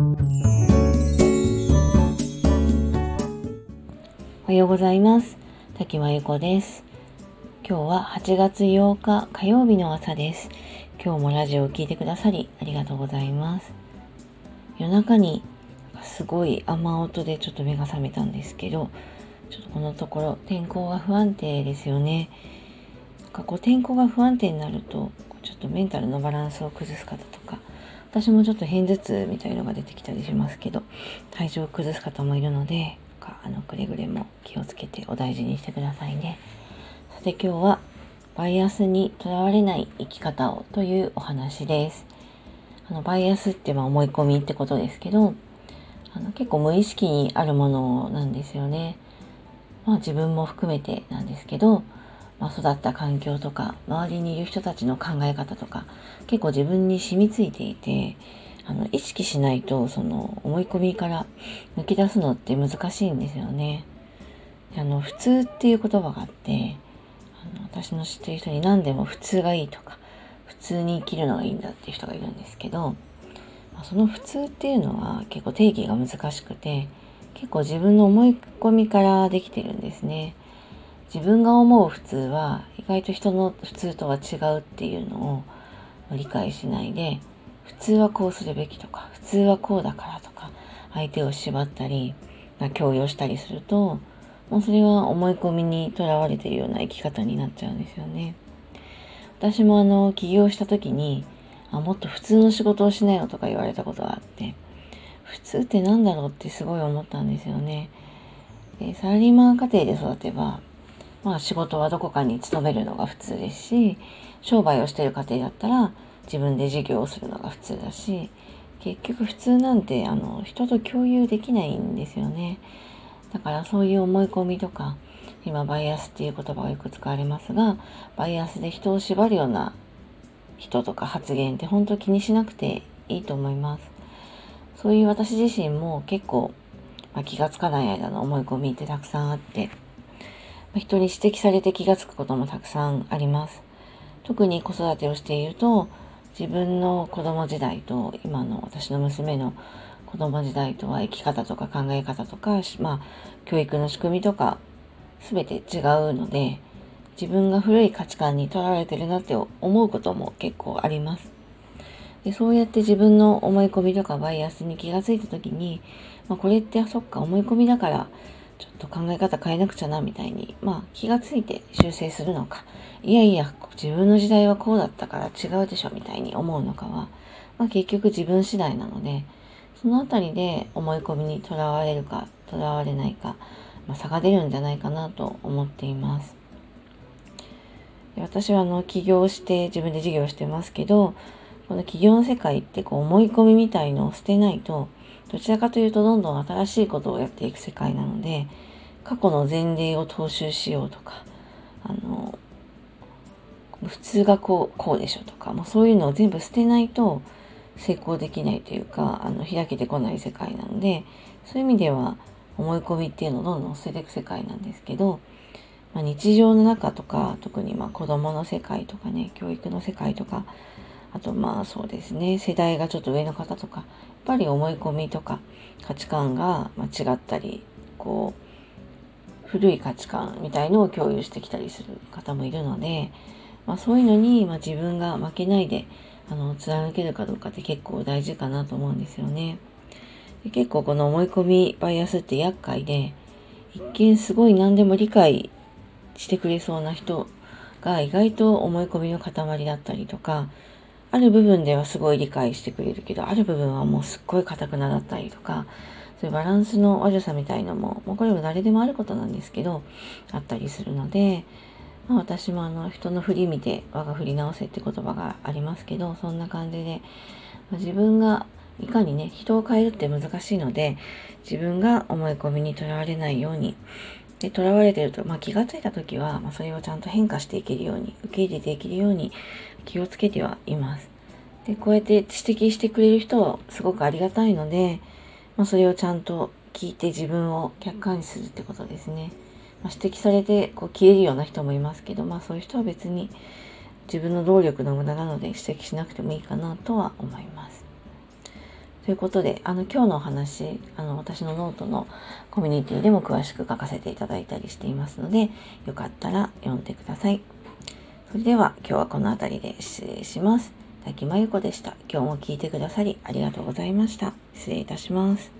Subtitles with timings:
[0.00, 0.02] お
[4.46, 5.36] はようございます。
[5.76, 6.84] 滝真由子です。
[7.68, 10.48] 今日は8月8日火曜日の朝です。
[11.04, 13.74] 今日もラジオを聴いてくださりありがとうございます。
[14.78, 15.42] 夜中に
[16.02, 18.90] すごい雨音でちょっと目が覚めたんですけど
[19.50, 22.30] ちょっとこのところ天候が不安定ですよね。
[23.34, 25.12] こう天候が不安定になると
[25.42, 27.22] ちょっとメンタルのバランスを崩す方
[28.10, 30.82] 私もちょっと偏頭痛みたいのが出てきたりしますけど
[31.30, 32.98] 体調を崩す方もいるので
[33.44, 36.38] あのくれぐれも気をつけてお大事にしてくださいね。
[37.14, 37.78] さて今日は
[38.36, 42.04] バイアスにとらわれない生き方をというお話です。
[42.90, 45.34] あのバイアスってまあ思い込みってことですけど
[46.12, 48.96] あの結構無意識にあるものなんですよね。
[49.86, 51.84] まあ自分も含めてなんですけど
[52.40, 55.84] まあ、育った環境とか周りにいる人たちの考え方とか
[56.26, 58.16] 結構自分に染みついていて
[58.66, 61.26] あの意識しないとその思い込みから
[61.76, 63.84] 抜け出すのって難しいんですよね。
[64.76, 66.76] あの普通っていう言葉があって
[67.42, 69.98] あの私の知ってる人に何でも普通がいいとか
[70.46, 72.94] 普通に生きるのがいいんだっていう人がいるんですけど
[73.74, 76.86] まあその普通っていうのは結構定義が難しくて
[77.34, 80.34] 結構自分の思い込みからできてるんですね。
[81.12, 85.44] 自分が思う普通は意外と人の普通とは違うっていうの
[86.10, 87.20] を理解しないで
[87.64, 90.52] 普通はこうするべきとか普通はこうだからとか
[90.92, 92.14] 相手を縛ったり
[92.74, 93.98] 強要したりすると
[94.50, 98.34] もうそれは思い込みにとらわれているような生き方になっちゃうんですよね。
[99.38, 101.24] 私もあの起業した時に
[101.72, 104.54] あもっと普通の仕事をしなよとか言われたことがあって
[105.24, 107.88] 普通って何だろうってすごい思ったんですよね。
[108.78, 110.60] でサラリーマン家庭で育てば
[111.22, 113.98] まあ仕事はどこかに勤めるのが普通ですし、
[114.42, 115.92] 商売をしている家庭だったら
[116.24, 118.30] 自分で事業をするのが普通だし、
[118.80, 122.58] 結局普通なんてあの人と共有できないんですよね。
[123.32, 124.96] だからそういう思い込みとか、
[125.44, 127.76] 今バイアスっていう言葉がよく使われますが、
[128.16, 129.74] バイアスで人を縛るような
[130.56, 133.90] 人とか発言って本当気にしなくていいと思います。
[134.76, 136.52] そういう私自身も結構、
[137.14, 139.68] まあ、気がつかない間の思い込みってたくさんあって、
[140.74, 143.62] 人に指摘されて気がつくこともたくさんあります。
[144.22, 145.88] 特に子育てをしていると、
[146.38, 149.52] 自分の子供時代と今の私の娘の
[150.06, 153.00] 子供時代とは生き方とか考え方とか、まあ、
[153.44, 154.58] 教育の仕組みとか、
[155.20, 156.60] 全て違うので、
[157.20, 161.30] 自分が古い価値観にとらわれてるなって思うことも結構あります。
[162.24, 165.80] でそうやって自分の思い込みとかバイアスに気がついた時に、
[166.28, 168.08] まあ、これってそっか思い込みだから
[168.60, 172.64] ちょっと考え方変えなくちゃなみたいに、まあ気がついて修正するのか、
[173.02, 177.08] いやいや、自分の時代はこうだったから違うでしょみたいに思うのかは、
[177.58, 179.24] まあ結局自分次第なので、
[179.80, 183.36] そのあたりで思い込みにとらわれるか、とらわれないか、
[183.86, 186.36] まあ、差が出るんじゃないかなと思っています。
[188.18, 191.14] 私はあの起業して自分で事業してますけど、
[191.68, 194.88] この起業の世界ってこう思い込みみたいのを捨てないと、
[195.30, 198.46] どちらかというとどんどん新しいことをやっていく世界なので
[199.04, 201.24] 過去の前例を踏襲しようとか
[201.84, 202.38] あの
[203.86, 207.22] 普通がこうこうでしょとかもうそういうのを全部捨てないと
[207.76, 211.04] 成功できないというかあの開けてこない世界なので
[211.46, 212.16] そういう意味では
[212.58, 215.20] 思い込みっていうのをどんどん捨てていく世界なんですけど、
[215.94, 220.44] まあ、日常の中とか特にまあ子供の世界とかね教育の世界とか
[221.12, 223.86] あとまあそうですね世代がちょっと上の方とかやっ
[224.24, 225.40] ぱり思い込みとか
[225.82, 227.62] 価値観が違ったり
[227.98, 233.10] こう古い価値観みたいのを共有してきたりする方もいるので、
[233.66, 235.86] まあ、そういうのに、ま、自分が負けないで
[236.30, 239.58] あの貫けるかどうかって結構大事かなと思うんですよね。
[240.44, 243.12] で結構この思い込みバイアスって厄介で
[243.74, 245.50] 一見すごい何でも理解
[246.16, 247.26] してくれそうな人
[247.80, 250.48] が意外と思い込みの塊だったりとか
[251.12, 255.66] ある部分ではすごい理解してくれるけど、ある部分はもうすっごい硬くなだったりとか、
[256.20, 259.82] そういうバランスの悪さみたいのも、もうこれも誰でもあることなんですけど、
[260.30, 261.44] あったりするので、
[262.08, 267.00] まあ、私もあの人の振り見て我が振り直せって言葉がありますけど、そんな感じで、
[267.70, 268.46] まあ、自分が
[268.78, 270.96] いかにね、人を変えるって難しいので、
[271.48, 273.74] 自分が思い込みにとらわれないように、
[274.40, 279.32] で、囚われてると、まあ、気がついた時は、まあ、それをちゃんと変化していけるように、受け入れていけるように
[279.84, 281.08] 気をつけてはいます。
[281.66, 285.00] で、こうやって指摘してくれる人はすごくありがたいので、
[285.56, 289.30] まあ、それをちゃんと聞いて自分を客観視するってことですね。
[289.82, 293.30] まあ、指摘されてこう消えるような人もいますけど、まあそういう人は別に
[294.06, 297.79] 自分の労力の無駄なので指摘しなくてもいいかなとは思います。
[299.10, 302.06] ということで、あの、今日のお話、あの、私のノートの
[302.52, 305.50] コミュニティでも詳しく書かせていただいたりしていますので、
[305.84, 307.40] よかったら読んでください。
[308.30, 310.70] それでは、今日はこの辺りで失礼します。
[311.04, 311.96] 滝真由子でした。
[312.08, 314.32] 今日も聞いてくださりありがとうございました。
[314.54, 315.59] 失礼いたします。